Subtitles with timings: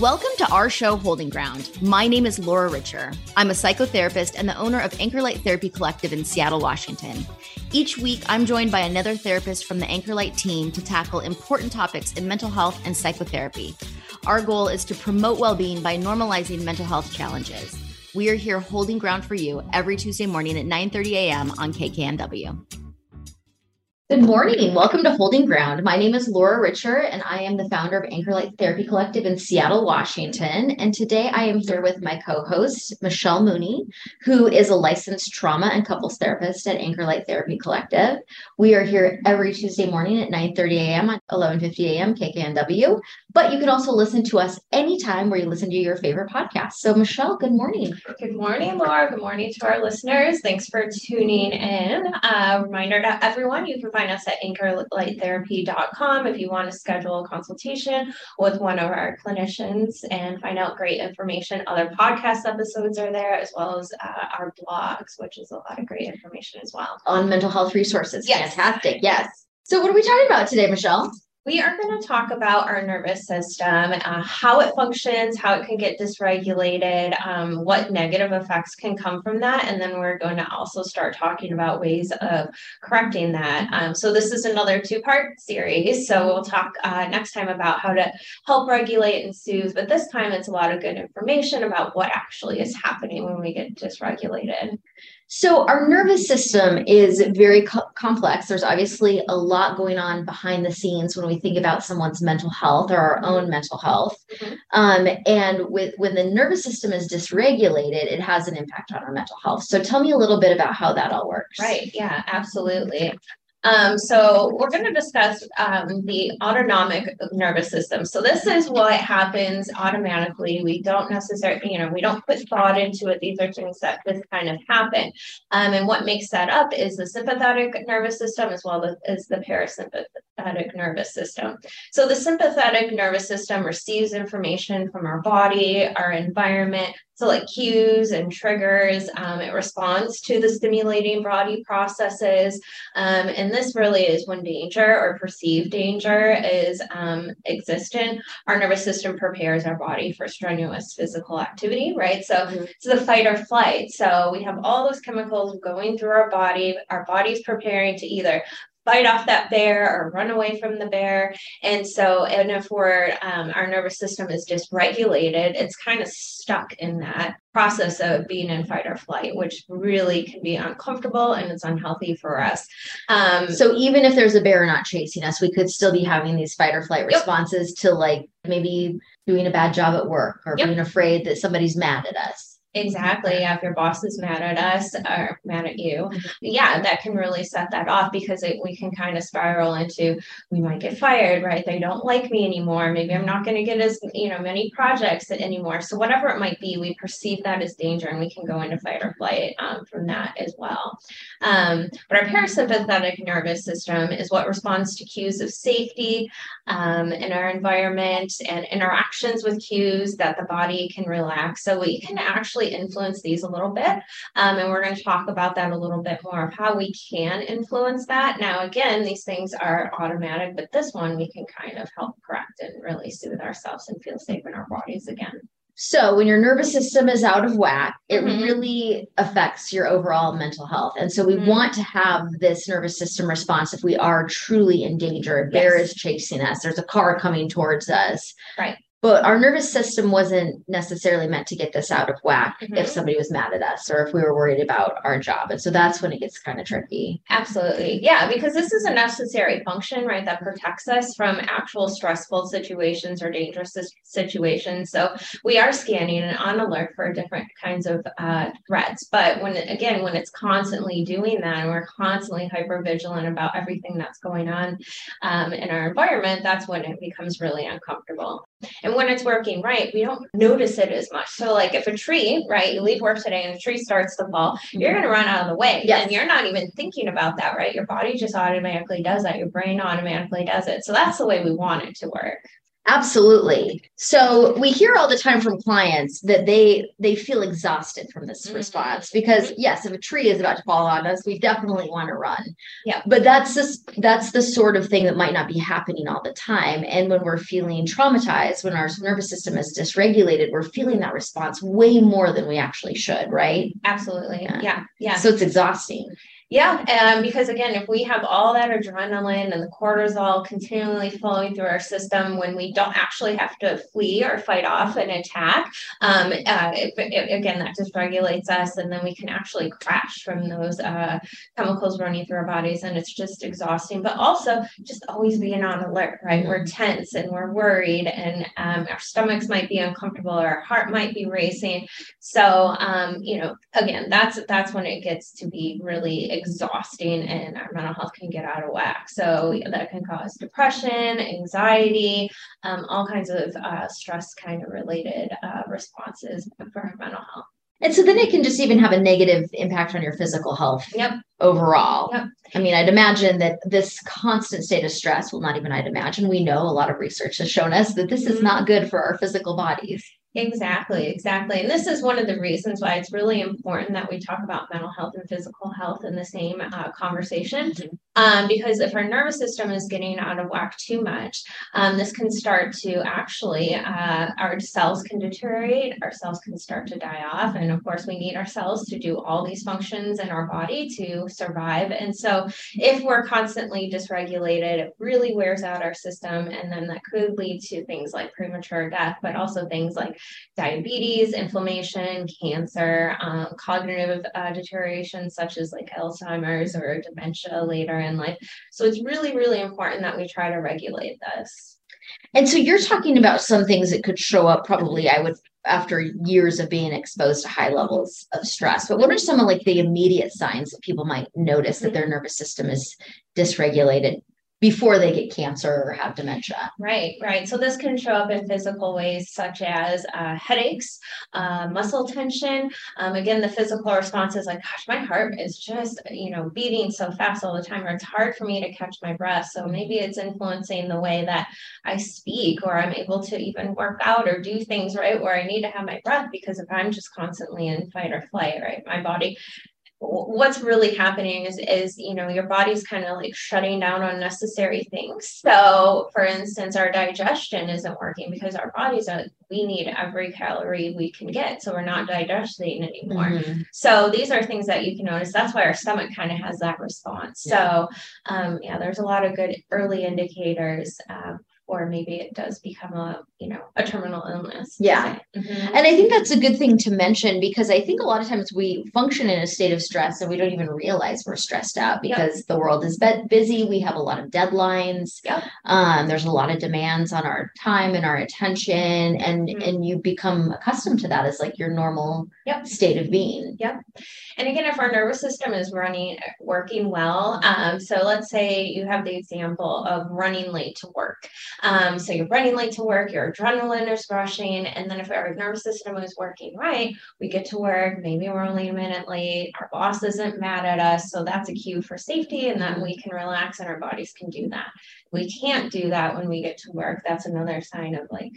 [0.00, 1.70] Welcome to our show, Holding Ground.
[1.82, 3.12] My name is Laura Richer.
[3.36, 7.26] I'm a psychotherapist and the owner of Anchorlight Therapy Collective in Seattle, Washington.
[7.72, 12.14] Each week, I'm joined by another therapist from the Anchorlight team to tackle important topics
[12.14, 13.76] in mental health and psychotherapy.
[14.26, 17.78] Our goal is to promote well being by normalizing mental health challenges.
[18.14, 21.50] We are here holding ground for you every Tuesday morning at 9 30 a.m.
[21.58, 22.81] on KKNW.
[24.12, 24.74] Good morning.
[24.74, 25.82] Welcome to Holding Ground.
[25.82, 29.38] My name is Laura Richer, and I am the founder of Anchorlight Therapy Collective in
[29.38, 30.72] Seattle, Washington.
[30.72, 33.86] And today I am here with my co host, Michelle Mooney,
[34.20, 38.18] who is a licensed trauma and couples therapist at Anchorlight Therapy Collective.
[38.58, 41.08] We are here every Tuesday morning at 9 30 a.m.
[41.08, 42.14] on 11 a.m.
[42.14, 43.00] KKNW.
[43.32, 46.72] But you can also listen to us anytime where you listen to your favorite podcast.
[46.74, 47.94] So, Michelle, good morning.
[48.20, 49.08] Good morning, Laura.
[49.08, 50.40] Good morning to our listeners.
[50.42, 52.12] Thanks for tuning in.
[52.22, 56.76] A uh, reminder to everyone you can find us at anchorlighttherapy.com if you want to
[56.76, 61.62] schedule a consultation with one of our clinicians and find out great information.
[61.66, 65.78] Other podcast episodes are there, as well as uh, our blogs, which is a lot
[65.78, 66.98] of great information as well.
[67.06, 68.28] On mental health resources.
[68.28, 68.54] Yes.
[68.54, 69.02] Fantastic.
[69.02, 69.46] Yes.
[69.64, 71.12] So, what are we talking about today, Michelle?
[71.44, 75.66] We are going to talk about our nervous system, uh, how it functions, how it
[75.66, 79.64] can get dysregulated, um, what negative effects can come from that.
[79.64, 82.46] And then we're going to also start talking about ways of
[82.80, 83.68] correcting that.
[83.72, 86.06] Um, so, this is another two part series.
[86.06, 88.12] So, we'll talk uh, next time about how to
[88.46, 89.74] help regulate and soothe.
[89.74, 93.40] But this time, it's a lot of good information about what actually is happening when
[93.40, 94.78] we get dysregulated.
[95.34, 98.48] So, our nervous system is very co- complex.
[98.48, 102.50] There's obviously a lot going on behind the scenes when we think about someone's mental
[102.50, 104.22] health or our own mental health.
[104.36, 104.54] Mm-hmm.
[104.72, 109.10] Um, and with when the nervous system is dysregulated, it has an impact on our
[109.10, 109.62] mental health.
[109.62, 111.58] So, tell me a little bit about how that all works.
[111.58, 111.90] Right.
[111.94, 113.18] Yeah, absolutely.
[113.64, 118.04] Um, so we're going to discuss um, the autonomic nervous system.
[118.04, 120.62] So this is what happens automatically.
[120.64, 123.20] We don't necessarily, you know, we don't put thought into it.
[123.20, 125.12] These are things that just kind of happen.
[125.52, 129.36] Um, and what makes that up is the sympathetic nervous system as well as the
[129.36, 131.58] parasympathetic nervous system.
[131.92, 138.10] So the sympathetic nervous system receives information from our body, our environment, so, like cues
[138.10, 142.60] and triggers, um, it responds to the stimulating body processes.
[142.96, 148.22] Um, and this really is when danger or perceived danger is um, existent.
[148.46, 152.24] Our nervous system prepares our body for strenuous physical activity, right?
[152.24, 152.64] So, mm-hmm.
[152.64, 153.90] it's the fight or flight.
[153.90, 156.78] So, we have all those chemicals going through our body.
[156.88, 158.42] Our body's preparing to either
[158.84, 161.34] fight off that bear or run away from the bear.
[161.62, 166.72] And so, and if we're, um, our nervous system is dysregulated, it's kind of stuck
[166.74, 171.52] in that process of being in fight or flight, which really can be uncomfortable and
[171.52, 172.66] it's unhealthy for us.
[173.08, 176.36] Um, so, even if there's a bear not chasing us, we could still be having
[176.36, 177.76] these fight or flight responses yep.
[177.78, 180.68] to like maybe doing a bad job at work or yep.
[180.68, 182.51] being afraid that somebody's mad at us.
[182.74, 183.40] Exactly.
[183.40, 186.28] Yeah, if your boss is mad at us or mad at you, mm-hmm.
[186.40, 190.18] yeah, that can really set that off because it, we can kind of spiral into
[190.50, 191.66] we might get fired, right?
[191.66, 192.90] They don't like me anymore.
[192.90, 195.82] Maybe I'm not going to get as you know many projects anymore.
[195.82, 198.78] So whatever it might be, we perceive that as danger, and we can go into
[198.78, 200.98] fight or flight um, from that as well.
[201.42, 206.30] Um, but our parasympathetic nervous system is what responds to cues of safety
[206.68, 211.64] um, in our environment and interactions with cues that the body can relax.
[211.64, 214.02] So we can actually actually influence these a little bit.
[214.36, 216.92] Um, and we're going to talk about that a little bit more of how we
[216.92, 218.40] can influence that.
[218.40, 222.60] Now, again, these things are automatic, but this one we can kind of help correct
[222.60, 225.40] and really soothe ourselves and feel safe in our bodies again.
[225.74, 228.42] So, when your nervous system is out of whack, it mm-hmm.
[228.42, 230.92] really affects your overall mental health.
[230.98, 231.48] And so, we mm-hmm.
[231.48, 235.42] want to have this nervous system response if we are truly in danger.
[235.42, 235.90] A bear yes.
[235.90, 238.34] is chasing us, there's a car coming towards us.
[238.58, 242.76] Right but our nervous system wasn't necessarily meant to get this out of whack mm-hmm.
[242.76, 245.50] if somebody was mad at us or if we were worried about our job.
[245.50, 247.20] And so that's when it gets kind of tricky.
[247.28, 247.98] Absolutely.
[248.02, 253.22] Yeah because this is a necessary function right that protects us from actual stressful situations
[253.22, 254.90] or dangerous situations.
[254.90, 259.08] So we are scanning and on alert for different kinds of uh, threats.
[259.10, 263.98] But when again when it's constantly doing that and we're constantly hyper vigilant about everything
[263.98, 264.78] that's going on
[265.22, 268.46] um, in our environment that's when it becomes really uncomfortable
[268.82, 271.28] and when it's working right, we don't notice it as much.
[271.30, 274.26] So, like if a tree, right, you leave work today and a tree starts to
[274.28, 275.00] fall, you're mm-hmm.
[275.00, 275.82] going to run out of the way.
[275.84, 276.04] Yes.
[276.04, 277.74] And you're not even thinking about that, right?
[277.74, 279.38] Your body just automatically does that.
[279.38, 280.84] Your brain automatically does it.
[280.84, 282.46] So, that's the way we want it to work.
[282.86, 283.80] Absolutely.
[283.94, 288.46] So we hear all the time from clients that they they feel exhausted from this
[288.46, 288.56] mm-hmm.
[288.56, 292.08] response because yes, if a tree is about to fall on us, we definitely want
[292.08, 292.42] to run.
[292.84, 293.02] Yeah.
[293.06, 296.32] But that's this that's the sort of thing that might not be happening all the
[296.32, 296.84] time.
[296.88, 301.62] And when we're feeling traumatized, when our nervous system is dysregulated, we're feeling that response
[301.62, 303.72] way more than we actually should, right?
[303.84, 304.42] Absolutely.
[304.42, 304.60] Yeah.
[304.60, 304.84] Yeah.
[304.98, 305.16] yeah.
[305.16, 306.12] So it's exhausting.
[306.52, 311.54] Yeah, um, because again, if we have all that adrenaline and the cortisol continually flowing
[311.54, 315.72] through our system when we don't actually have to flee or fight off an attack,
[316.02, 320.46] um, uh, it, it, again, that dysregulates us, and then we can actually crash from
[320.46, 321.18] those uh,
[321.56, 324.02] chemicals running through our bodies, and it's just exhausting.
[324.02, 326.44] But also, just always being on alert, right?
[326.44, 330.90] We're tense and we're worried, and um, our stomachs might be uncomfortable, or our heart
[330.90, 331.88] might be racing.
[332.18, 337.56] So, um, you know, again, that's that's when it gets to be really exhausting and
[337.56, 339.08] our mental health can get out of whack.
[339.08, 342.30] So that can cause depression, anxiety,
[342.62, 347.46] um, all kinds of uh, stress kind of related uh, responses for our mental health.
[347.82, 350.86] And so then it can just even have a negative impact on your physical health
[350.94, 351.14] yep.
[351.40, 352.10] overall.
[352.12, 352.26] Yep.
[352.54, 356.28] I mean, I'd imagine that this constant state of stress, well, not even I'd imagine,
[356.28, 358.34] we know a lot of research has shown us that this mm-hmm.
[358.34, 360.04] is not good for our physical bodies.
[360.34, 361.60] Exactly, exactly.
[361.60, 364.68] And this is one of the reasons why it's really important that we talk about
[364.72, 367.72] mental health and physical health in the same uh, conversation.
[367.72, 367.94] Mm-hmm.
[368.14, 371.42] Um, because if our nervous system is getting out of whack too much,
[371.74, 376.86] um, this can start to actually, uh, our cells can deteriorate, our cells can start
[376.88, 377.54] to die off.
[377.54, 380.88] And of course, we need our cells to do all these functions in our body
[380.96, 381.90] to survive.
[381.90, 386.48] And so, if we're constantly dysregulated, it really wears out our system.
[386.48, 390.18] And then that could lead to things like premature death, but also things like
[390.56, 398.16] diabetes, inflammation, cancer, um, cognitive uh, deterioration, such as like Alzheimer's or dementia later in
[398.16, 398.36] life.
[398.70, 401.78] So it's really, really important that we try to regulate this.
[402.34, 406.00] And so you're talking about some things that could show up probably, I would after
[406.00, 408.88] years of being exposed to high levels of stress.
[408.88, 412.08] But what are some of like the immediate signs that people might notice that their
[412.08, 412.96] nervous system is
[413.36, 414.22] dysregulated
[414.62, 416.70] before they get cancer or have dementia.
[416.78, 417.48] Right, right.
[417.48, 421.00] So this can show up in physical ways such as uh, headaches,
[421.32, 422.70] uh, muscle tension.
[422.96, 426.92] Um, again, the physical response is like, gosh, my heart is just, you know, beating
[426.92, 429.50] so fast all the time, or it's hard for me to catch my breath.
[429.52, 431.48] So maybe it's influencing the way that
[431.84, 435.44] I speak, or I'm able to even work out or do things, right, where I
[435.44, 438.84] need to have my breath because if I'm just constantly in fight or flight, right,
[438.86, 439.36] my body
[440.02, 444.82] what's really happening is is you know your body's kind of like shutting down unnecessary
[444.90, 450.32] things so for instance our digestion isn't working because our bodies are we need every
[450.32, 453.60] calorie we can get so we're not digesting anymore mm-hmm.
[453.72, 456.58] so these are things that you can notice that's why our stomach kind of has
[456.58, 457.70] that response yeah.
[457.70, 457.88] so
[458.26, 461.38] um, yeah there's a lot of good early indicators um,
[461.72, 465.74] or maybe it does become a you know a terminal illness yeah mm-hmm.
[465.74, 468.28] and i think that's a good thing to mention because i think a lot of
[468.28, 471.78] times we function in a state of stress and we don't even realize we're stressed
[471.78, 472.46] out because yep.
[472.48, 475.42] the world is busy we have a lot of deadlines yep.
[475.64, 479.62] um, there's a lot of demands on our time and our attention and mm-hmm.
[479.62, 482.66] and you become accustomed to that as like your normal yep.
[482.66, 483.80] state of being yep
[484.36, 488.84] and again if our nervous system is running working well um, so let's say you
[488.86, 491.28] have the example of running late to work
[491.62, 494.66] um, so you're running late to work, your adrenaline is rushing.
[494.66, 498.44] And then if our nervous system is working right, we get to work, maybe we're
[498.44, 501.10] only a minute late, our boss isn't mad at us.
[501.10, 502.48] So that's a cue for safety.
[502.48, 504.70] And then we can relax and our bodies can do that.
[505.12, 507.02] We can't do that when we get to work.
[507.06, 508.32] That's another sign of like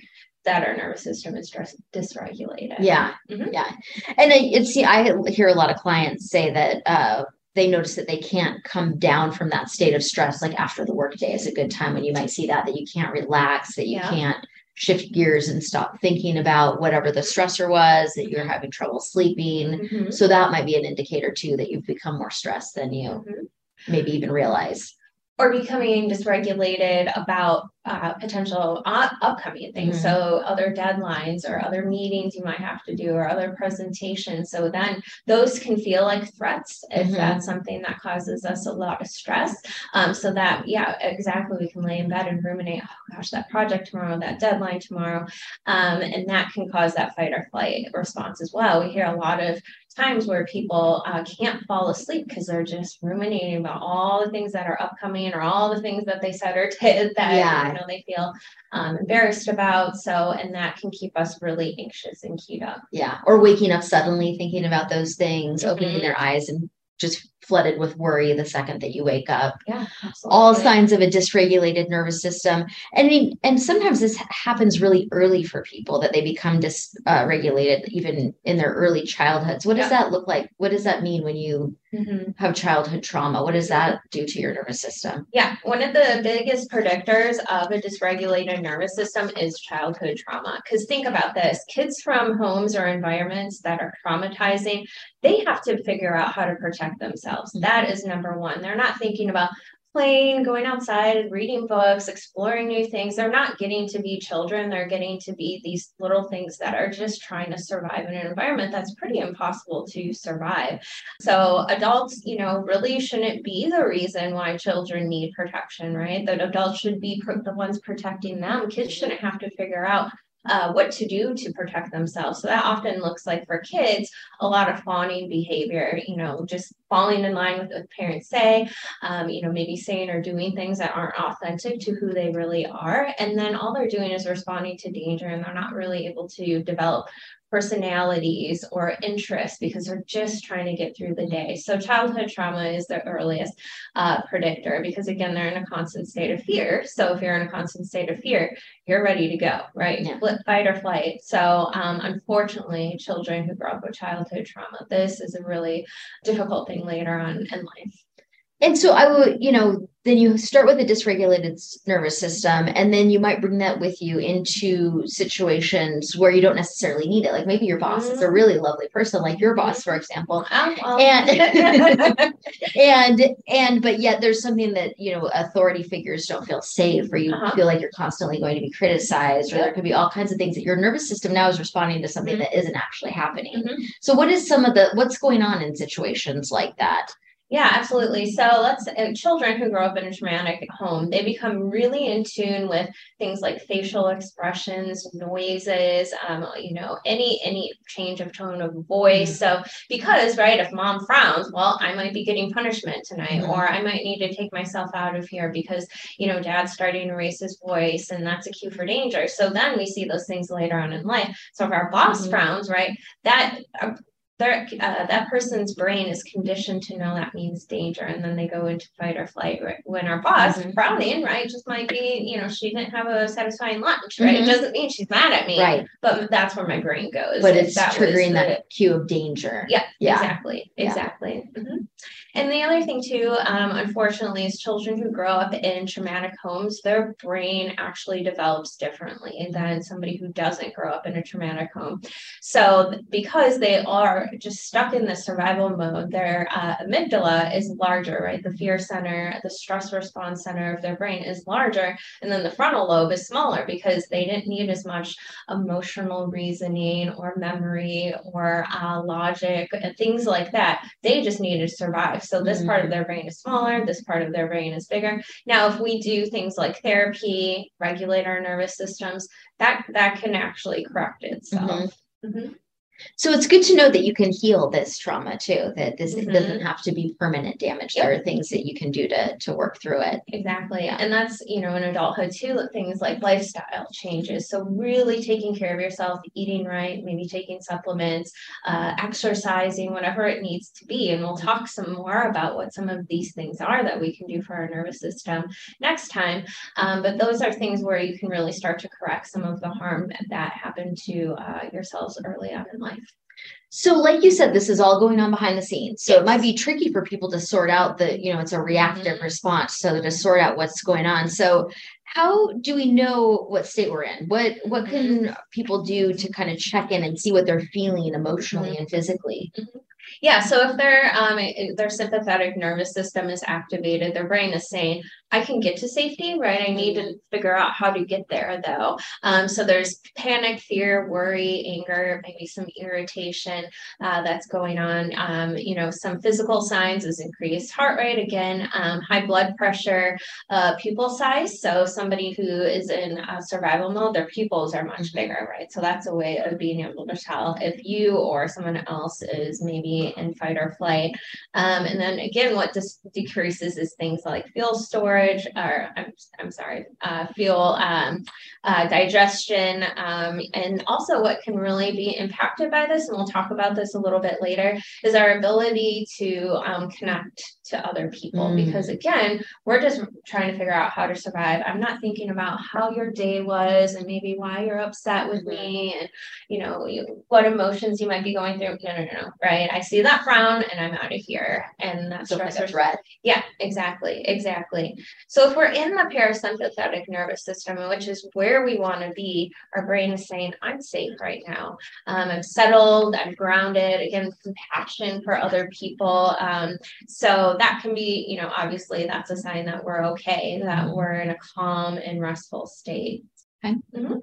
[0.45, 2.77] that our nervous system is just dysregulated.
[2.79, 3.51] Yeah, mm-hmm.
[3.51, 3.71] yeah,
[4.15, 8.07] and I, it's I hear a lot of clients say that uh, they notice that
[8.07, 11.53] they can't come down from that state of stress like after the workday is a
[11.53, 14.09] good time when you might see that that you can't relax that you yeah.
[14.09, 18.99] can't shift gears and stop thinking about whatever the stressor was that you're having trouble
[18.99, 20.11] sleeping mm-hmm.
[20.11, 23.91] so that might be an indicator too that you've become more stressed than you mm-hmm.
[23.91, 24.95] maybe even realize
[25.37, 29.97] or becoming dysregulated about uh, potential uh, upcoming things.
[29.97, 30.03] Mm-hmm.
[30.03, 34.49] So, other deadlines or other meetings you might have to do or other presentations.
[34.49, 37.15] So, then those can feel like threats if mm-hmm.
[37.15, 39.55] that's something that causes us a lot of stress.
[39.93, 43.49] Um, so, that, yeah, exactly, we can lay in bed and ruminate, oh gosh, that
[43.49, 45.27] project tomorrow, that deadline tomorrow.
[45.67, 48.83] Um, and that can cause that fight or flight response as well.
[48.83, 49.61] We hear a lot of
[49.95, 54.51] times where people uh, can't fall asleep because they're just ruminating about all the things
[54.51, 57.67] that are upcoming or all the things that they said or did that yeah.
[57.67, 58.33] you know they feel
[58.71, 59.95] um, embarrassed about.
[59.95, 62.81] So, and that can keep us really anxious and keyed up.
[62.91, 65.71] Yeah, or waking up suddenly thinking about those things, mm-hmm.
[65.71, 69.59] opening their eyes and just flooded with worry the second that you wake up.
[69.67, 69.85] Yeah.
[70.25, 72.65] All signs of a dysregulated nervous system.
[72.93, 78.33] And and sometimes this happens really early for people that they become dysregulated uh, even
[78.43, 79.65] in their early childhoods.
[79.65, 80.03] What does yeah.
[80.03, 80.49] that look like?
[80.57, 82.31] What does that mean when you mm-hmm.
[82.37, 83.43] have childhood trauma?
[83.43, 85.27] What does that do to your nervous system?
[85.33, 90.61] Yeah, one of the biggest predictors of a dysregulated nervous system is childhood trauma.
[90.63, 94.85] Because think about this kids from homes or environments that are traumatizing,
[95.21, 97.34] they have to figure out how to protect themselves.
[97.43, 97.59] Mm-hmm.
[97.61, 98.61] That is number one.
[98.61, 99.49] They're not thinking about,
[99.95, 103.15] playing, going outside, reading books, exploring new things.
[103.15, 104.69] They're not getting to be children.
[104.69, 108.27] They're getting to be these little things that are just trying to survive in an
[108.27, 110.81] environment that's pretty impossible to survive.
[111.21, 116.25] So adults, you know, really shouldn't be the reason why children need protection, right?
[116.25, 118.69] That adults should be the ones protecting them.
[118.69, 120.11] Kids shouldn't have to figure out
[120.47, 122.41] uh, what to do to protect themselves.
[122.41, 124.09] So that often looks like for kids
[124.39, 128.69] a lot of fawning behavior, you know, just falling in line with what parents say,
[129.01, 132.65] um, you know, maybe saying or doing things that aren't authentic to who they really
[132.65, 133.09] are.
[133.19, 136.63] And then all they're doing is responding to danger and they're not really able to
[136.63, 137.07] develop
[137.51, 141.55] personalities or interests because they're just trying to get through the day.
[141.55, 143.53] So childhood trauma is the earliest
[143.95, 146.83] uh, predictor because again, they're in a constant state of fear.
[146.85, 148.55] So if you're in a constant state of fear,
[148.87, 150.01] you're ready to go, right?
[150.01, 150.19] Yeah.
[150.19, 151.21] Flip, fight or flight.
[151.23, 155.85] So um, unfortunately, children who grow up with childhood trauma, this is a really
[156.23, 158.04] difficult thing later on in life.
[158.61, 162.93] And so I would, you know, then you start with a dysregulated nervous system, and
[162.93, 167.31] then you might bring that with you into situations where you don't necessarily need it.
[167.31, 168.33] Like maybe your boss is a mm-hmm.
[168.33, 170.45] really lovely person, like your boss, for example.
[170.51, 171.29] And
[172.75, 177.17] and and but yet there's something that you know authority figures don't feel safe, or
[177.17, 177.55] you uh-huh.
[177.55, 180.37] feel like you're constantly going to be criticized, or there could be all kinds of
[180.37, 182.43] things that your nervous system now is responding to something mm-hmm.
[182.43, 183.55] that isn't actually happening.
[183.55, 183.81] Mm-hmm.
[184.01, 187.11] So what is some of the what's going on in situations like that?
[187.49, 188.31] Yeah, absolutely.
[188.31, 192.23] So let's uh, children who grow up in a traumatic home, they become really in
[192.23, 198.63] tune with things like facial expressions, noises, um, you know, any any change of tone
[198.63, 199.39] of voice.
[199.39, 199.63] Mm-hmm.
[199.63, 203.51] So because right, if mom frowns, well, I might be getting punishment tonight, mm-hmm.
[203.51, 205.87] or I might need to take myself out of here because
[206.17, 209.27] you know dad's starting to raise his voice, and that's a cue for danger.
[209.27, 211.37] So then we see those things later on in life.
[211.53, 212.31] So if our boss mm-hmm.
[212.31, 213.91] frowns, right, that uh,
[214.41, 218.65] uh, that person's brain is conditioned to know that means danger and then they go
[218.67, 219.81] into fight or flight right?
[219.85, 220.71] when our boss mm-hmm.
[220.71, 224.43] frowning right just might be you know she didn't have a satisfying lunch right mm-hmm.
[224.43, 227.55] it doesn't mean she's mad at me right but that's where my brain goes but
[227.55, 230.15] it's that triggering the, that cue of danger yeah, yeah.
[230.15, 231.49] exactly exactly.
[231.57, 231.77] Mm-hmm.
[232.33, 236.81] and the other thing too um, unfortunately is children who grow up in traumatic homes
[236.81, 242.01] their brain actually develops differently than somebody who doesn't grow up in a traumatic home
[242.41, 248.21] so because they are just stuck in the survival mode, their uh, amygdala is larger,
[248.23, 248.43] right?
[248.43, 251.97] The fear center, the stress response center of their brain is larger.
[252.21, 255.15] And then the frontal lobe is smaller because they didn't need as much
[255.49, 260.87] emotional reasoning or memory or uh, logic and things like that.
[261.03, 262.23] They just needed to survive.
[262.23, 262.67] So this mm-hmm.
[262.67, 262.91] part of mm-hmm.
[262.91, 265.21] their brain is smaller, this part of their brain is bigger.
[265.45, 269.27] Now, if we do things like therapy, regulate our nervous systems,
[269.59, 271.93] that that can actually correct itself.
[272.23, 272.39] Mm-hmm.
[272.39, 272.53] Mm-hmm.
[273.17, 276.31] So it's good to know that you can heal this trauma too, that this mm-hmm.
[276.31, 277.95] doesn't have to be permanent damage.
[277.95, 278.05] Yep.
[278.05, 280.21] There are things that you can do to to work through it.
[280.27, 280.87] Exactly.
[280.87, 284.49] And that's, you know, in adulthood too, things like lifestyle changes.
[284.49, 288.31] So really taking care of yourself, eating right, maybe taking supplements,
[288.65, 291.11] uh, exercising, whatever it needs to be.
[291.11, 294.27] And we'll talk some more about what some of these things are that we can
[294.27, 295.45] do for our nervous system
[295.79, 296.45] next time.
[296.77, 299.69] Um, but those are things where you can really start to correct some of the
[299.69, 302.84] harm that happened to uh, yourselves early on in life.
[303.69, 306.03] So, like you said, this is all going on behind the scenes.
[306.03, 306.21] So, yes.
[306.21, 309.15] it might be tricky for people to sort out the, you know, it's a reactive
[309.15, 309.23] mm-hmm.
[309.23, 309.79] response.
[309.79, 311.27] So, to sort out what's going on.
[311.27, 311.69] So,
[312.15, 314.27] how do we know what state we're in?
[314.27, 318.13] What what can people do to kind of check in and see what they're feeling
[318.13, 318.79] emotionally mm-hmm.
[318.79, 319.51] and physically?
[319.59, 319.79] Mm-hmm.
[320.21, 321.39] Yeah, so if their um,
[321.75, 326.37] their sympathetic nervous system is activated, their brain is saying, "I can get to safety,
[326.39, 326.69] right?
[326.69, 331.09] I need to figure out how to get there, though." Um, so there's panic, fear,
[331.09, 333.65] worry, anger, maybe some irritation
[334.01, 335.11] uh, that's going on.
[335.17, 340.17] Um, you know, some physical signs is increased heart rate again, um, high blood pressure,
[340.49, 341.61] uh, pupil size.
[341.61, 345.17] So some somebody who is in a survival mode, their pupils are much mm-hmm.
[345.17, 345.71] bigger, right?
[345.71, 349.63] So that's a way of being able to tell if you or someone else is
[349.63, 351.13] maybe in fight or flight.
[351.55, 356.51] Um, and then again, what just decreases is things like fuel storage, or I'm, I'm
[356.51, 358.23] sorry, uh, fuel um,
[358.63, 363.49] uh, digestion, um, and also what can really be impacted by this, and we'll talk
[363.49, 368.49] about this a little bit later, is our ability to um, connect to other people.
[368.49, 368.65] Mm.
[368.65, 371.63] Because again, we're just trying to figure out how to survive.
[371.65, 375.95] I'm not thinking about how your day was and maybe why you're upset with me
[375.99, 376.09] and
[376.49, 376.87] you know
[377.27, 378.77] what emotions you might be going through.
[378.83, 379.31] No, no, no, no.
[379.43, 379.69] Right?
[379.71, 382.99] I see that frown and I'm out of here, and that's so stress or threat.
[383.23, 384.95] Yeah, exactly, exactly.
[385.27, 389.51] So if we're in the parasympathetic nervous system, which is where we want to be,
[389.75, 391.77] our brain is saying, "I'm safe right now.
[392.07, 393.15] Um, I'm settled.
[393.15, 396.35] I'm grounded." Again, compassion for other people.
[396.39, 400.85] Um, so that can be, you know, obviously that's a sign that we're okay, that
[400.85, 400.95] mm-hmm.
[400.95, 403.23] we're in a calm and restful state.
[403.63, 403.75] Okay.
[403.95, 404.15] Mm-hmm.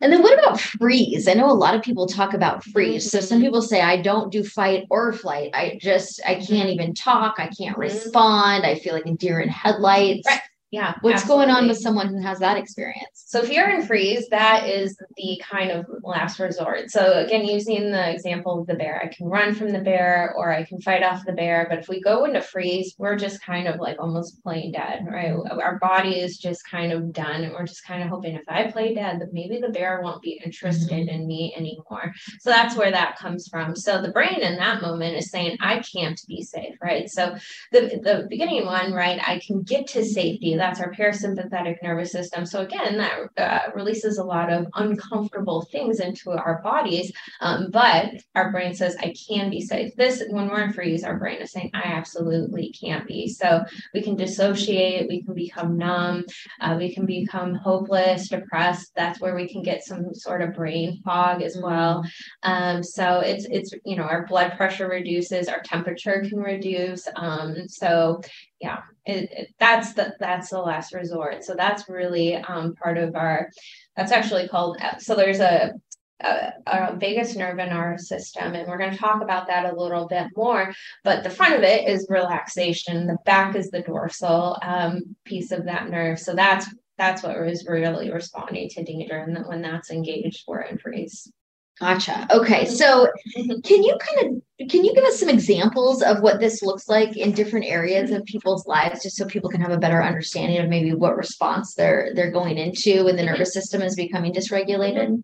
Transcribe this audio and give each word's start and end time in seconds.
And 0.00 0.12
then 0.12 0.22
what 0.22 0.38
about 0.38 0.60
freeze? 0.60 1.26
I 1.26 1.34
know 1.34 1.50
a 1.50 1.52
lot 1.52 1.74
of 1.74 1.82
people 1.82 2.06
talk 2.06 2.34
about 2.34 2.62
freeze. 2.64 3.10
So 3.10 3.20
some 3.20 3.38
mm-hmm. 3.38 3.46
people 3.46 3.62
say 3.62 3.80
I 3.80 4.02
don't 4.02 4.30
do 4.30 4.44
fight 4.44 4.84
or 4.90 5.12
flight. 5.12 5.50
I 5.54 5.78
just 5.80 6.20
I 6.26 6.34
can't 6.34 6.48
mm-hmm. 6.48 6.68
even 6.68 6.94
talk. 6.94 7.36
I 7.38 7.48
can't 7.48 7.78
respond. 7.78 8.66
I 8.66 8.74
feel 8.74 8.94
like 8.94 9.06
a 9.06 9.12
deer 9.12 9.40
in 9.40 9.48
headlights. 9.48 10.28
Right. 10.28 10.40
Yeah. 10.72 10.94
What's 11.00 11.22
absolutely. 11.22 11.46
going 11.46 11.56
on 11.56 11.68
with 11.68 11.78
someone 11.78 12.08
who 12.08 12.20
has 12.22 12.40
that 12.40 12.56
experience? 12.56 13.22
So 13.26 13.42
fear 13.42 13.70
you're 13.70 13.82
freeze, 13.86 14.28
that 14.30 14.68
is 14.68 14.96
the 15.16 15.40
kind 15.48 15.70
of 15.70 15.86
last 16.02 16.40
resort. 16.40 16.90
So 16.90 17.24
again, 17.24 17.44
using 17.44 17.92
the 17.92 18.10
example 18.12 18.60
of 18.60 18.66
the 18.66 18.74
bear, 18.74 19.00
I 19.00 19.14
can 19.14 19.28
run 19.28 19.54
from 19.54 19.70
the 19.70 19.78
bear 19.78 20.34
or 20.36 20.52
I 20.52 20.64
can 20.64 20.80
fight 20.80 21.04
off 21.04 21.24
the 21.24 21.32
bear. 21.32 21.66
But 21.70 21.78
if 21.78 21.88
we 21.88 22.00
go 22.00 22.24
into 22.24 22.40
freeze, 22.40 22.96
we're 22.98 23.16
just 23.16 23.44
kind 23.44 23.68
of 23.68 23.78
like 23.78 23.98
almost 24.00 24.42
playing 24.42 24.72
dead, 24.72 25.06
right? 25.08 25.32
Our 25.50 25.78
body 25.78 26.18
is 26.18 26.36
just 26.36 26.68
kind 26.68 26.92
of 26.92 27.12
done. 27.12 27.44
And 27.44 27.52
we're 27.52 27.66
just 27.66 27.84
kind 27.84 28.02
of 28.02 28.08
hoping 28.08 28.34
if 28.34 28.48
I 28.48 28.70
play 28.70 28.92
dead, 28.92 29.20
that 29.20 29.32
maybe 29.32 29.60
the 29.60 29.68
bear 29.68 30.00
won't 30.02 30.22
be 30.22 30.40
interested 30.44 30.90
mm-hmm. 30.90 31.08
in 31.08 31.26
me 31.28 31.54
anymore. 31.56 32.12
So 32.40 32.50
that's 32.50 32.76
where 32.76 32.90
that 32.90 33.18
comes 33.18 33.46
from. 33.46 33.76
So 33.76 34.02
the 34.02 34.12
brain 34.12 34.40
in 34.40 34.56
that 34.56 34.82
moment 34.82 35.16
is 35.16 35.30
saying, 35.30 35.58
I 35.60 35.80
can't 35.80 36.20
be 36.26 36.42
safe, 36.42 36.74
right? 36.82 37.08
So 37.08 37.36
the, 37.70 38.00
the 38.02 38.26
beginning 38.28 38.66
one, 38.66 38.92
right? 38.92 39.20
I 39.24 39.40
can 39.46 39.62
get 39.62 39.86
to 39.88 40.04
safety 40.04 40.55
that's 40.56 40.80
our 40.80 40.92
parasympathetic 40.92 41.82
nervous 41.82 42.12
system. 42.12 42.46
So 42.46 42.62
again, 42.62 42.98
that 42.98 43.28
uh, 43.36 43.70
releases 43.74 44.18
a 44.18 44.24
lot 44.24 44.52
of 44.52 44.66
uncomfortable 44.74 45.62
things 45.70 46.00
into 46.00 46.30
our 46.30 46.60
bodies. 46.62 47.12
Um, 47.40 47.70
but 47.70 48.14
our 48.34 48.50
brain 48.50 48.74
says, 48.74 48.96
I 49.00 49.14
can 49.28 49.50
be 49.50 49.60
safe. 49.60 49.94
This, 49.96 50.22
when 50.30 50.48
we're 50.48 50.62
in 50.62 50.72
freeze, 50.72 51.04
our 51.04 51.18
brain 51.18 51.40
is 51.40 51.52
saying, 51.52 51.70
I 51.74 51.82
absolutely 51.84 52.72
can't 52.72 53.06
be. 53.06 53.28
So 53.28 53.64
we 53.94 54.02
can 54.02 54.16
dissociate, 54.16 55.08
we 55.08 55.22
can 55.22 55.34
become 55.34 55.76
numb, 55.76 56.24
uh, 56.60 56.76
we 56.78 56.94
can 56.94 57.06
become 57.06 57.54
hopeless, 57.54 58.28
depressed. 58.28 58.92
That's 58.94 59.20
where 59.20 59.34
we 59.34 59.48
can 59.48 59.62
get 59.62 59.84
some 59.84 60.14
sort 60.14 60.42
of 60.42 60.54
brain 60.54 61.00
fog 61.04 61.42
as 61.42 61.56
well. 61.56 62.04
Um, 62.42 62.82
so 62.82 63.20
it's, 63.20 63.46
it's, 63.50 63.72
you 63.84 63.96
know, 63.96 64.04
our 64.04 64.26
blood 64.26 64.56
pressure 64.56 64.88
reduces, 64.88 65.48
our 65.48 65.60
temperature 65.60 66.24
can 66.28 66.38
reduce. 66.38 67.06
Um, 67.16 67.68
so 67.68 68.20
yeah 68.60 68.80
it, 69.04 69.30
it, 69.30 69.54
that's 69.58 69.94
the 69.94 70.14
that's 70.18 70.45
the 70.50 70.60
last 70.60 70.92
resort. 70.92 71.44
So 71.44 71.54
that's 71.54 71.88
really 71.88 72.36
um, 72.36 72.74
part 72.74 72.98
of 72.98 73.14
our 73.14 73.50
that's 73.96 74.12
actually 74.12 74.48
called 74.48 74.78
so 74.98 75.14
there's 75.14 75.40
a, 75.40 75.72
a, 76.20 76.52
a 76.66 76.96
vagus 76.96 77.34
nerve 77.34 77.58
in 77.58 77.70
our 77.70 77.98
system 77.98 78.54
and 78.54 78.68
we're 78.68 78.78
going 78.78 78.90
to 78.90 78.98
talk 78.98 79.22
about 79.22 79.46
that 79.46 79.72
a 79.72 79.76
little 79.76 80.06
bit 80.06 80.26
more 80.36 80.72
but 81.02 81.22
the 81.22 81.30
front 81.30 81.54
of 81.54 81.62
it 81.62 81.88
is 81.88 82.06
relaxation 82.10 83.06
the 83.06 83.16
back 83.24 83.56
is 83.56 83.70
the 83.70 83.82
dorsal 83.82 84.58
um, 84.62 85.16
piece 85.24 85.50
of 85.50 85.64
that 85.64 85.88
nerve. 85.88 86.18
So 86.18 86.34
that's 86.34 86.66
that's 86.98 87.22
what 87.22 87.36
is 87.46 87.66
really 87.68 88.10
responding 88.10 88.68
to 88.70 88.84
danger 88.84 89.16
and 89.16 89.36
that 89.36 89.48
when 89.48 89.62
that's 89.62 89.90
engaged 89.90 90.44
we're 90.46 90.62
in 90.62 90.78
freeze 90.78 91.30
Gotcha. 91.78 92.26
Okay. 92.30 92.64
So 92.64 93.06
can 93.34 93.82
you 93.82 93.98
kind 94.00 94.36
of 94.60 94.68
can 94.70 94.82
you 94.82 94.94
give 94.94 95.04
us 95.04 95.20
some 95.20 95.28
examples 95.28 96.02
of 96.02 96.22
what 96.22 96.40
this 96.40 96.62
looks 96.62 96.88
like 96.88 97.16
in 97.18 97.32
different 97.32 97.66
areas 97.66 98.10
of 98.10 98.24
people's 98.24 98.66
lives 98.66 99.02
just 99.02 99.16
so 99.16 99.26
people 99.26 99.50
can 99.50 99.60
have 99.60 99.72
a 99.72 99.78
better 99.78 100.02
understanding 100.02 100.58
of 100.58 100.70
maybe 100.70 100.94
what 100.94 101.16
response 101.16 101.74
they're 101.74 102.12
they're 102.14 102.30
going 102.30 102.56
into 102.56 103.04
when 103.04 103.16
the 103.16 103.22
nervous 103.22 103.52
system 103.52 103.82
is 103.82 103.94
becoming 103.94 104.32
dysregulated? 104.32 105.22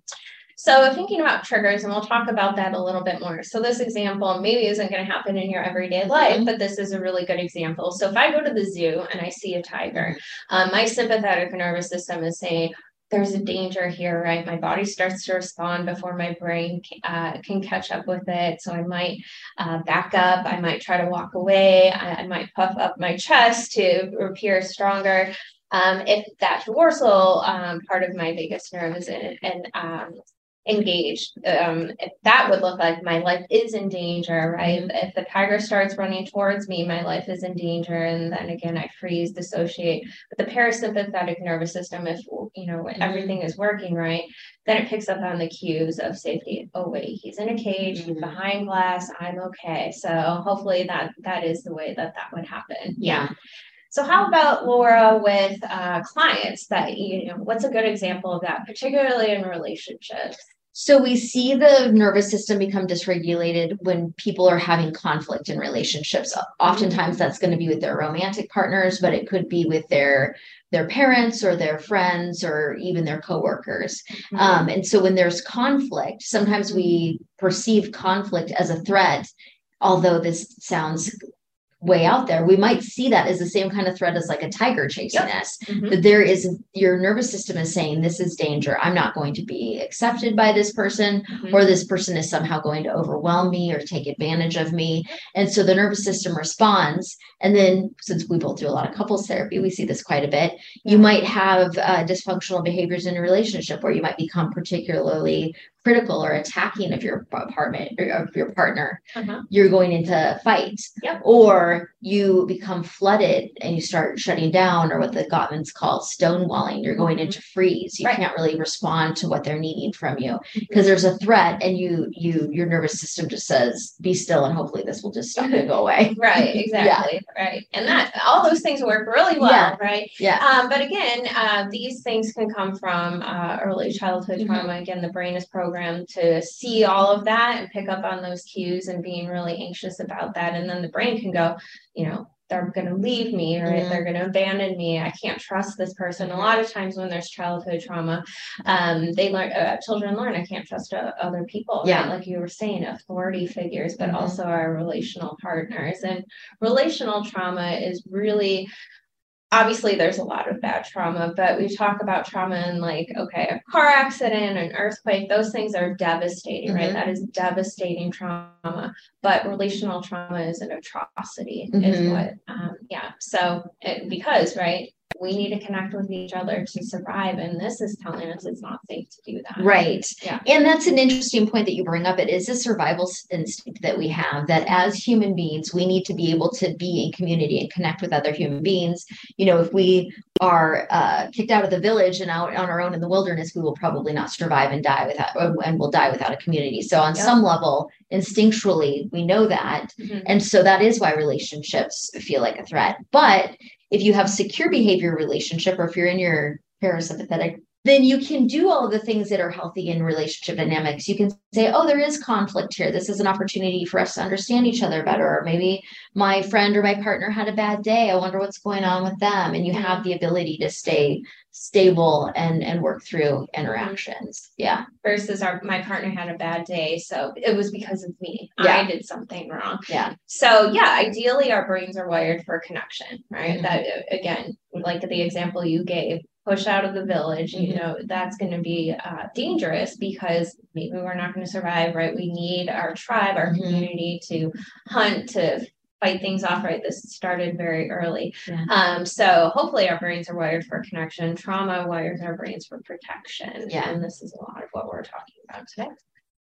So 0.58 0.94
thinking 0.94 1.20
about 1.20 1.42
triggers, 1.42 1.82
and 1.82 1.92
we'll 1.92 2.04
talk 2.04 2.30
about 2.30 2.54
that 2.56 2.74
a 2.74 2.80
little 2.82 3.02
bit 3.02 3.20
more. 3.20 3.42
So 3.42 3.60
this 3.60 3.80
example 3.80 4.40
maybe 4.40 4.66
isn't 4.66 4.92
going 4.92 5.04
to 5.04 5.10
happen 5.10 5.36
in 5.36 5.50
your 5.50 5.64
everyday 5.64 6.06
life, 6.06 6.36
mm-hmm. 6.36 6.44
but 6.44 6.58
this 6.58 6.78
is 6.78 6.92
a 6.92 7.00
really 7.00 7.24
good 7.24 7.40
example. 7.40 7.90
So 7.90 8.10
if 8.10 8.16
I 8.16 8.30
go 8.30 8.44
to 8.44 8.52
the 8.52 8.64
zoo 8.64 9.02
and 9.10 9.20
I 9.20 9.30
see 9.30 9.54
a 9.54 9.62
tiger, 9.62 10.16
um, 10.50 10.70
my 10.70 10.84
sympathetic 10.84 11.52
nervous 11.52 11.88
system 11.88 12.22
is 12.22 12.38
saying, 12.38 12.74
there's 13.12 13.34
a 13.34 13.38
danger 13.38 13.88
here, 13.88 14.20
right? 14.20 14.44
My 14.44 14.56
body 14.56 14.84
starts 14.84 15.24
to 15.26 15.34
respond 15.34 15.86
before 15.86 16.16
my 16.16 16.34
brain 16.40 16.82
uh, 17.04 17.40
can 17.42 17.62
catch 17.62 17.92
up 17.92 18.06
with 18.08 18.24
it. 18.26 18.60
So 18.62 18.72
I 18.72 18.82
might 18.82 19.18
uh, 19.58 19.82
back 19.82 20.14
up. 20.14 20.46
I 20.46 20.58
might 20.58 20.80
try 20.80 21.00
to 21.00 21.10
walk 21.10 21.34
away. 21.34 21.92
I, 21.92 22.22
I 22.22 22.26
might 22.26 22.52
puff 22.54 22.74
up 22.78 22.98
my 22.98 23.16
chest 23.16 23.72
to 23.72 24.16
appear 24.18 24.62
stronger. 24.62 25.32
Um, 25.70 26.02
if 26.06 26.26
that 26.40 26.64
dorsal 26.66 27.40
um, 27.40 27.80
part 27.82 28.02
of 28.02 28.16
my 28.16 28.32
vagus 28.34 28.72
nerve 28.72 28.96
is 28.96 29.08
in, 29.08 29.38
and 29.42 29.68
um, 29.74 30.14
engaged. 30.68 31.32
Um, 31.44 31.90
if 31.98 32.12
that 32.22 32.48
would 32.48 32.60
look 32.60 32.78
like 32.78 33.02
my 33.02 33.18
life 33.18 33.44
is 33.50 33.74
in 33.74 33.88
danger, 33.88 34.54
right? 34.56 34.80
Mm-hmm. 34.82 34.90
If 35.08 35.14
the 35.14 35.26
tiger 35.30 35.58
starts 35.58 35.96
running 35.96 36.26
towards 36.26 36.68
me, 36.68 36.86
my 36.86 37.02
life 37.02 37.28
is 37.28 37.42
in 37.42 37.54
danger, 37.54 37.96
and 37.96 38.32
then 38.32 38.48
again 38.50 38.78
I 38.78 38.88
freeze, 39.00 39.32
dissociate. 39.32 40.04
But 40.30 40.46
the 40.46 40.52
parasympathetic 40.52 41.42
nervous 41.42 41.72
system, 41.72 42.06
if 42.06 42.20
you 42.54 42.66
know 42.66 42.84
mm-hmm. 42.84 43.02
everything 43.02 43.42
is 43.42 43.56
working 43.56 43.94
right, 43.94 44.24
then 44.66 44.78
it 44.78 44.88
picks 44.88 45.08
up 45.08 45.18
on 45.18 45.38
the 45.38 45.48
cues 45.48 45.98
of 45.98 46.16
safety. 46.16 46.70
Oh 46.74 46.88
wait, 46.88 47.18
he's 47.22 47.38
in 47.38 47.48
a 47.48 47.56
cage, 47.56 48.00
mm-hmm. 48.00 48.12
he's 48.12 48.20
behind 48.20 48.66
glass. 48.66 49.10
I'm 49.18 49.38
okay. 49.40 49.92
So 49.96 50.08
hopefully 50.44 50.84
that 50.84 51.10
that 51.24 51.44
is 51.44 51.62
the 51.64 51.74
way 51.74 51.94
that 51.96 52.14
that 52.14 52.32
would 52.32 52.46
happen. 52.46 52.94
Yeah. 52.98 53.28
So 53.92 54.02
how 54.02 54.26
about 54.26 54.66
Laura 54.66 55.20
with 55.22 55.62
uh, 55.68 56.00
clients 56.00 56.66
that, 56.68 56.96
you 56.96 57.26
know, 57.26 57.34
what's 57.36 57.64
a 57.64 57.68
good 57.68 57.84
example 57.84 58.32
of 58.32 58.40
that, 58.40 58.66
particularly 58.66 59.32
in 59.32 59.42
relationships? 59.42 60.38
So 60.72 61.02
we 61.02 61.14
see 61.14 61.54
the 61.54 61.92
nervous 61.92 62.30
system 62.30 62.58
become 62.58 62.86
dysregulated 62.86 63.76
when 63.82 64.14
people 64.16 64.48
are 64.48 64.56
having 64.56 64.94
conflict 64.94 65.50
in 65.50 65.58
relationships. 65.58 66.34
Oftentimes 66.58 67.18
that's 67.18 67.38
going 67.38 67.50
to 67.50 67.58
be 67.58 67.68
with 67.68 67.82
their 67.82 67.98
romantic 67.98 68.48
partners, 68.48 68.98
but 68.98 69.12
it 69.12 69.28
could 69.28 69.50
be 69.50 69.66
with 69.66 69.86
their 69.88 70.36
their 70.70 70.88
parents 70.88 71.44
or 71.44 71.54
their 71.54 71.78
friends 71.78 72.42
or 72.42 72.74
even 72.80 73.04
their 73.04 73.20
coworkers. 73.20 74.02
Mm-hmm. 74.10 74.36
Um, 74.38 74.68
and 74.70 74.86
so 74.86 75.02
when 75.02 75.14
there's 75.14 75.42
conflict, 75.42 76.22
sometimes 76.22 76.72
we 76.72 77.20
perceive 77.36 77.92
conflict 77.92 78.52
as 78.52 78.70
a 78.70 78.80
threat 78.80 79.26
although 79.82 80.20
this 80.20 80.54
sounds 80.60 81.14
way 81.82 82.06
out 82.06 82.28
there, 82.28 82.46
we 82.46 82.56
might 82.56 82.82
see 82.82 83.08
that 83.10 83.26
as 83.26 83.40
the 83.40 83.46
same 83.46 83.68
kind 83.68 83.88
of 83.88 83.96
threat 83.96 84.16
as 84.16 84.28
like 84.28 84.42
a 84.42 84.48
tiger 84.48 84.88
chasing 84.88 85.26
yep. 85.26 85.42
us. 85.42 85.58
Mm-hmm. 85.66 85.88
That 85.88 86.02
there 86.02 86.22
is 86.22 86.48
your 86.74 86.98
nervous 86.98 87.30
system 87.30 87.58
is 87.58 87.74
saying 87.74 88.00
this 88.00 88.20
is 88.20 88.36
danger. 88.36 88.78
I'm 88.80 88.94
not 88.94 89.14
going 89.14 89.34
to 89.34 89.44
be 89.44 89.80
accepted 89.80 90.36
by 90.36 90.52
this 90.52 90.72
person, 90.72 91.22
mm-hmm. 91.22 91.54
or 91.54 91.64
this 91.64 91.84
person 91.84 92.16
is 92.16 92.30
somehow 92.30 92.60
going 92.60 92.84
to 92.84 92.94
overwhelm 92.94 93.50
me 93.50 93.72
or 93.72 93.80
take 93.80 94.06
advantage 94.06 94.56
of 94.56 94.72
me. 94.72 95.04
And 95.34 95.50
so 95.50 95.64
the 95.64 95.74
nervous 95.74 96.04
system 96.04 96.36
responds. 96.36 97.16
And 97.40 97.56
then, 97.56 97.94
since 98.00 98.28
we 98.28 98.38
both 98.38 98.58
do 98.58 98.68
a 98.68 98.70
lot 98.70 98.88
of 98.88 98.94
couples 98.94 99.26
therapy, 99.26 99.58
we 99.58 99.70
see 99.70 99.84
this 99.84 100.02
quite 100.02 100.24
a 100.24 100.28
bit. 100.28 100.54
You 100.84 100.98
might 100.98 101.24
have 101.24 101.76
uh, 101.76 102.04
dysfunctional 102.04 102.64
behaviors 102.64 103.06
in 103.06 103.16
a 103.16 103.20
relationship 103.20 103.82
where 103.82 103.92
you 103.92 104.02
might 104.02 104.16
become 104.16 104.52
particularly 104.52 105.54
critical 105.84 106.24
or 106.24 106.30
attacking 106.32 106.92
of 106.92 107.02
your 107.02 107.26
apartment 107.32 107.92
or 107.98 108.06
of 108.10 108.34
your 108.36 108.52
partner, 108.52 109.00
Uh-huh. 109.16 109.42
you're 109.50 109.68
going 109.68 109.92
into 109.92 110.40
fight. 110.44 110.80
Yep. 111.02 111.20
Or 111.24 111.90
you 112.00 112.44
become 112.46 112.82
flooded 112.82 113.50
and 113.60 113.74
you 113.74 113.80
start 113.80 114.18
shutting 114.18 114.50
down, 114.50 114.92
or 114.92 114.98
what 115.00 115.12
the 115.12 115.24
Gottmans 115.24 115.72
call 115.72 116.00
stonewalling. 116.00 116.84
You're 116.84 116.94
going 116.96 117.18
into 117.18 117.40
freeze. 117.42 117.98
You 117.98 118.06
Right. 118.06 118.16
can't 118.16 118.34
really 118.36 118.58
respond 118.58 119.16
to 119.18 119.28
what 119.28 119.44
they're 119.44 119.58
needing 119.58 119.92
from 119.92 120.18
you 120.18 120.38
because 120.54 120.86
there's 120.86 121.04
a 121.04 121.16
threat, 121.18 121.62
and 121.62 121.76
you 121.78 122.08
you 122.12 122.48
your 122.52 122.66
nervous 122.66 123.00
system 123.00 123.28
just 123.28 123.46
says, 123.46 123.94
"Be 124.00 124.14
still," 124.14 124.44
and 124.44 124.54
hopefully 124.54 124.82
this 124.84 125.02
will 125.02 125.12
just 125.12 125.30
stop 125.30 125.50
and 125.52 125.68
go 125.68 125.80
away. 125.80 126.14
Right, 126.18 126.54
exactly. 126.64 127.20
Right. 127.36 127.66
And 127.72 127.86
that 127.88 128.12
all 128.26 128.48
those 128.48 128.60
things 128.60 128.82
work 128.82 129.06
really 129.08 129.38
well, 129.38 129.50
Yeah. 129.50 129.76
right? 129.80 130.10
Yeah. 130.18 130.38
Um, 130.38 130.68
but 130.68 130.80
again, 130.80 131.26
uh, 131.36 131.66
these 131.70 132.02
things 132.02 132.32
can 132.32 132.48
come 132.50 132.76
from 132.76 133.22
uh, 133.22 133.58
early 133.62 133.92
childhood 133.92 134.40
Mhm. 134.40 134.46
trauma. 134.46 134.74
Again, 134.80 135.00
the 135.02 135.08
brain 135.08 135.34
is 135.36 135.46
programmed 135.46 135.71
to 135.74 136.42
see 136.42 136.84
all 136.84 137.08
of 137.12 137.24
that 137.24 137.58
and 137.58 137.70
pick 137.70 137.88
up 137.88 138.04
on 138.04 138.22
those 138.22 138.42
cues 138.42 138.88
and 138.88 139.02
being 139.02 139.28
really 139.28 139.56
anxious 139.56 140.00
about 140.00 140.34
that. 140.34 140.54
And 140.54 140.68
then 140.68 140.82
the 140.82 140.88
brain 140.88 141.20
can 141.20 141.30
go, 141.32 141.56
you 141.94 142.06
know, 142.06 142.26
they're 142.48 142.70
going 142.74 142.86
to 142.86 142.94
leave 142.96 143.32
me 143.32 143.58
or 143.58 143.66
Mhm. 143.66 143.88
they're 143.88 144.04
going 144.04 144.16
to 144.16 144.26
abandon 144.26 144.76
me. 144.76 144.98
I 145.00 145.10
can't 145.22 145.40
trust 145.40 145.78
this 145.78 145.94
person. 145.94 146.30
A 146.30 146.36
lot 146.36 146.58
of 146.58 146.70
times 146.70 146.98
when 146.98 147.08
there's 147.08 147.30
childhood 147.30 147.80
trauma, 147.80 148.22
um, 148.66 149.12
they 149.12 149.30
learn, 149.32 149.52
uh, 149.52 149.78
children 149.80 150.16
learn, 150.16 150.34
I 150.34 150.44
can't 150.44 150.66
trust 150.66 150.92
uh, 150.92 151.12
other 151.18 151.44
people. 151.44 151.78
right? 151.78 151.88
Yeah. 151.88 152.08
Like 152.10 152.26
you 152.26 152.40
were 152.40 152.48
saying, 152.48 152.84
authority 152.84 153.46
figures, 153.46 153.96
but 153.96 154.10
Mhm. 154.10 154.14
also 154.20 154.44
our 154.44 154.74
relational 154.74 155.38
partners. 155.40 156.00
And 156.02 156.24
relational 156.60 157.24
trauma 157.24 157.70
is 157.72 158.06
really 158.10 158.68
obviously 159.52 159.94
there's 159.94 160.18
a 160.18 160.24
lot 160.24 160.48
of 160.50 160.60
bad 160.60 160.82
trauma 160.84 161.32
but 161.36 161.58
we 161.58 161.68
talk 161.68 162.02
about 162.02 162.24
trauma 162.24 162.56
and 162.56 162.80
like 162.80 163.12
okay 163.16 163.48
a 163.50 163.70
car 163.70 163.86
accident 163.86 164.56
an 164.58 164.72
earthquake 164.72 165.28
those 165.28 165.52
things 165.52 165.74
are 165.74 165.94
devastating 165.94 166.74
right 166.74 166.90
Mhm. 166.90 166.94
that 166.94 167.08
is 167.08 167.20
devastating 167.20 168.10
trauma 168.10 168.94
but 169.22 169.46
relational 169.46 170.02
trauma 170.02 170.40
is 170.40 170.62
an 170.62 170.72
atrocity 170.72 171.70
is 171.74 172.00
Mhm. 172.00 172.10
what 172.10 172.34
um 172.48 172.76
yeah 172.90 173.12
so 173.20 173.62
it, 173.82 174.08
because 174.08 174.56
right 174.56 174.92
we 175.20 175.36
need 175.36 175.58
to 175.58 175.64
connect 175.64 175.94
with 175.94 176.10
each 176.10 176.32
other 176.32 176.64
to 176.66 176.84
survive 176.84 177.38
and 177.38 177.60
this 177.60 177.80
is 177.80 177.96
telling 178.02 178.30
us 178.30 178.44
it's 178.44 178.62
not 178.62 178.80
safe 178.88 179.08
to 179.10 179.32
do 179.32 179.42
that 179.42 179.62
Right. 179.62 180.06
Yeah. 180.22 180.40
And 180.46 180.64
that's 180.64 180.86
an 180.86 180.98
interesting 180.98 181.48
point 181.48 181.66
that 181.66 181.74
you 181.74 181.84
bring 181.84 182.06
up. 182.06 182.18
It 182.18 182.28
is 182.28 182.48
a 182.48 182.54
survival 182.54 183.10
instinct 183.30 183.82
that 183.82 183.96
we 183.96 184.08
have 184.08 184.46
that 184.48 184.64
as 184.68 184.96
human 184.96 185.34
beings, 185.34 185.74
we 185.74 185.86
need 185.86 186.04
to 186.06 186.14
be 186.14 186.30
able 186.30 186.50
to 186.52 186.74
be 186.74 187.04
in 187.04 187.12
community 187.12 187.60
and 187.60 187.72
connect 187.72 188.02
with 188.02 188.12
other 188.12 188.32
human 188.32 188.62
beings. 188.62 189.04
You 189.36 189.46
know, 189.46 189.60
if 189.60 189.72
we 189.72 190.12
are 190.42 190.88
uh, 190.90 191.28
kicked 191.32 191.52
out 191.52 191.62
of 191.64 191.70
the 191.70 191.78
village 191.78 192.20
and 192.20 192.28
out 192.30 192.54
on 192.56 192.68
our 192.68 192.80
own 192.80 192.94
in 192.94 193.00
the 193.00 193.08
wilderness, 193.08 193.52
we 193.54 193.62
will 193.62 193.74
probably 193.74 194.12
not 194.12 194.28
survive 194.30 194.72
and 194.72 194.82
die 194.82 195.06
without, 195.06 195.30
or- 195.36 195.64
and 195.64 195.78
will 195.78 195.90
die 195.90 196.10
without 196.10 196.32
a 196.32 196.36
community. 196.36 196.82
So, 196.82 196.98
on 197.00 197.14
Yep. 197.14 197.24
some 197.24 197.42
level, 197.42 197.88
instinctually, 198.12 199.08
we 199.12 199.24
know 199.24 199.46
that. 199.46 199.92
Mhm. 200.00 200.22
And 200.26 200.42
so 200.42 200.62
that 200.64 200.82
is 200.82 200.98
why 201.00 201.14
relationships 201.14 202.10
feel 202.20 202.40
like 202.42 202.58
a 202.58 202.64
threat. 202.64 202.96
But 203.12 203.56
if 203.90 204.02
you 204.02 204.12
have 204.14 204.28
secure 204.28 204.68
behavior 204.68 205.14
relationship, 205.14 205.78
or 205.78 205.86
if 205.86 205.96
you're 205.96 206.06
in 206.06 206.18
your 206.18 206.58
parasympathetic, 206.82 207.60
then 207.84 208.04
you 208.04 208.18
can 208.18 208.46
do 208.46 208.68
all 208.70 208.88
the 208.88 208.98
things 208.98 209.28
that 209.28 209.40
are 209.40 209.50
healthy 209.50 209.88
in 209.88 210.02
relationship 210.02 210.56
dynamics. 210.56 211.08
You 211.08 211.16
can 211.16 211.30
say, 211.52 211.72
oh, 211.72 211.86
there 211.86 211.98
is 211.98 212.22
conflict 212.22 212.74
here. 212.76 212.92
This 212.92 213.08
is 213.08 213.18
an 213.18 213.26
opportunity 213.26 213.84
for 213.84 213.98
us 213.98 214.14
to 214.14 214.22
understand 214.22 214.66
each 214.66 214.82
other 214.82 215.02
better. 215.02 215.26
Or 215.26 215.42
maybe 215.44 215.82
my 216.14 216.42
friend 216.42 216.76
or 216.76 216.82
my 216.82 216.94
partner 216.94 217.28
had 217.30 217.48
a 217.48 217.52
bad 217.54 217.82
day. 217.82 218.10
I 218.10 218.16
wonder 218.16 218.38
what's 218.38 218.58
going 218.58 218.84
on 218.84 219.02
with 219.02 219.18
them. 219.18 219.54
And 219.54 219.66
you 219.66 219.72
have 219.72 220.04
the 220.04 220.12
ability 220.12 220.58
to 220.58 220.70
stay 220.70 221.22
stable 221.54 222.30
and 222.34 222.62
and 222.62 222.80
work 222.80 223.04
through 223.04 223.46
interactions. 223.54 224.50
Yeah. 224.56 224.84
versus 225.04 225.42
our 225.42 225.60
my 225.62 225.82
partner 225.82 226.08
had 226.08 226.28
a 226.30 226.38
bad 226.38 226.64
day 226.64 226.96
so 226.98 227.32
it 227.36 227.54
was 227.54 227.70
because 227.70 228.04
of 228.04 228.12
me 228.22 228.50
Yeah. 228.58 228.78
i 228.78 228.86
did 228.86 229.04
something 229.04 229.50
wrong 229.50 229.78
Yeah. 229.86 230.14
so 230.26 230.70
yeah 230.72 230.96
ideally 230.98 231.52
our 231.52 231.66
brains 231.66 231.98
are 231.98 232.08
wired 232.08 232.44
for 232.46 232.58
connection 232.60 233.22
right 233.30 233.58
Mhm. 233.58 233.62
that 233.62 233.84
again 234.10 234.56
like 234.72 235.02
the 235.02 235.20
example 235.20 235.62
you 235.64 235.84
gave 235.84 236.20
push 236.46 236.66
out 236.66 236.84
of 236.84 236.94
the 236.94 237.04
village 237.04 237.52
you 237.54 237.72
Mhm. 237.72 237.76
know 237.76 237.96
that's 238.06 238.36
going 238.36 238.52
to 238.52 238.60
be 238.60 238.92
uh, 239.04 239.28
dangerous 239.34 239.96
because 239.96 240.58
maybe 240.74 240.92
we're 240.94 241.14
not 241.14 241.34
going 241.34 241.46
to 241.46 241.50
survive 241.52 241.94
right 241.94 242.14
we 242.16 242.32
need 242.32 242.68
our 242.68 242.94
tribe 242.94 243.36
our 243.36 243.52
Mhm. 243.52 243.62
community 243.62 244.20
to 244.28 244.52
hunt 244.88 245.28
to 245.30 245.64
fight 246.00 246.20
things 246.20 246.42
off 246.42 246.64
right 246.64 246.82
this 246.82 247.02
started 247.02 247.56
very 247.56 247.88
early 247.90 248.34
Yeah. 248.48 248.64
um 248.70 249.06
so 249.06 249.50
hopefully 249.54 249.88
our 249.88 250.00
brains 250.00 250.28
are 250.28 250.36
wired 250.36 250.64
for 250.64 250.82
connection 250.88 251.36
trauma 251.36 251.86
wires 251.86 252.20
our 252.20 252.36
brains 252.36 252.66
for 252.66 252.80
protection 252.82 253.68
Yeah. 253.70 253.88
and 253.90 254.02
this 254.02 254.20
is 254.20 254.32
a 254.32 254.42
lot 254.42 254.64
of 254.64 254.68
what 254.72 254.88
we're 254.88 255.02
talking 255.04 255.36
about 255.48 255.68
today 255.68 255.88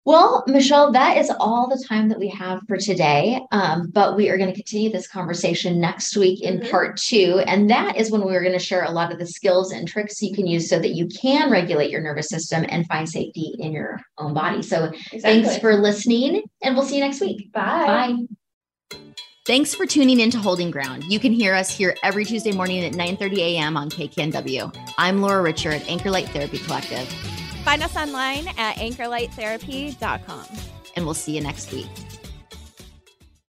Well, 0.06 0.44
Michelle, 0.48 0.92
that 0.92 1.18
is 1.18 1.32
all 1.40 1.70
the 1.70 1.82
time 1.88 2.10
that 2.10 2.20
we 2.20 2.28
have 2.28 2.60
for 2.68 2.76
today. 2.76 3.40
Um, 3.54 3.90
but 3.94 4.18
we 4.18 4.30
are 4.30 4.38
going 4.38 4.50
to 4.50 4.56
continue 4.56 4.92
this 4.92 5.08
conversation 5.08 5.80
next 5.80 6.18
week 6.18 6.42
in 6.44 6.60
Mhm. 6.60 6.70
part 6.70 6.98
two. 6.98 7.42
And 7.48 7.70
that 7.70 7.96
is 7.96 8.12
when 8.12 8.26
we're 8.26 8.42
going 8.42 8.52
to 8.52 8.60
share 8.60 8.84
a 8.84 8.92
lot 8.92 9.14
of 9.14 9.20
the 9.20 9.26
skills 9.26 9.72
and 9.72 9.88
tricks 9.88 10.22
you 10.22 10.34
can 10.36 10.46
use 10.46 10.68
so 10.70 10.78
that 10.78 10.90
you 10.90 11.08
can 11.08 11.50
regulate 11.50 11.90
your 11.90 12.02
nervous 12.02 12.28
system 12.28 12.66
and 12.68 12.86
find 12.88 13.08
safety 13.08 13.56
in 13.60 13.72
your 13.72 14.02
own 14.18 14.34
body. 14.34 14.62
So 14.62 14.92
thanks 15.22 15.58
for 15.60 15.76
listening, 15.76 16.44
and 16.62 16.76
we'll 16.76 16.86
see 16.86 16.96
you 16.98 17.02
next 17.02 17.22
week. 17.22 17.52
bye 17.54 18.14
Bye. 18.92 18.98
Thanks 19.46 19.74
for 19.74 19.86
tuning 19.86 20.20
in 20.22 20.32
to 20.32 20.38
Holding 20.38 20.72
Ground. 20.72 21.04
You 21.06 21.20
can 21.20 21.32
hear 21.34 21.54
us 21.54 21.70
here 21.70 21.96
every 22.04 22.24
Tuesday 22.26 22.52
morning 22.54 22.84
at 22.86 22.94
9:30 22.94 23.42
a.m. 23.42 23.76
on 23.78 23.90
KKNW. 23.90 24.72
I'm 24.98 25.22
Laura 25.22 25.42
Richer 25.42 25.70
at 25.72 25.88
Anchor 25.90 26.12
Light 26.12 26.30
Therapy 26.30 26.60
Collective, 26.60 27.08
Find 27.64 27.82
us 27.82 27.96
online 27.96 28.48
at 28.58 28.76
anchorlighttherapy.com. 28.78 30.46
and 30.96 31.06
we'll 31.06 31.16
see 31.16 31.36
you 31.36 31.42
next 31.42 31.72
week. 31.74 31.88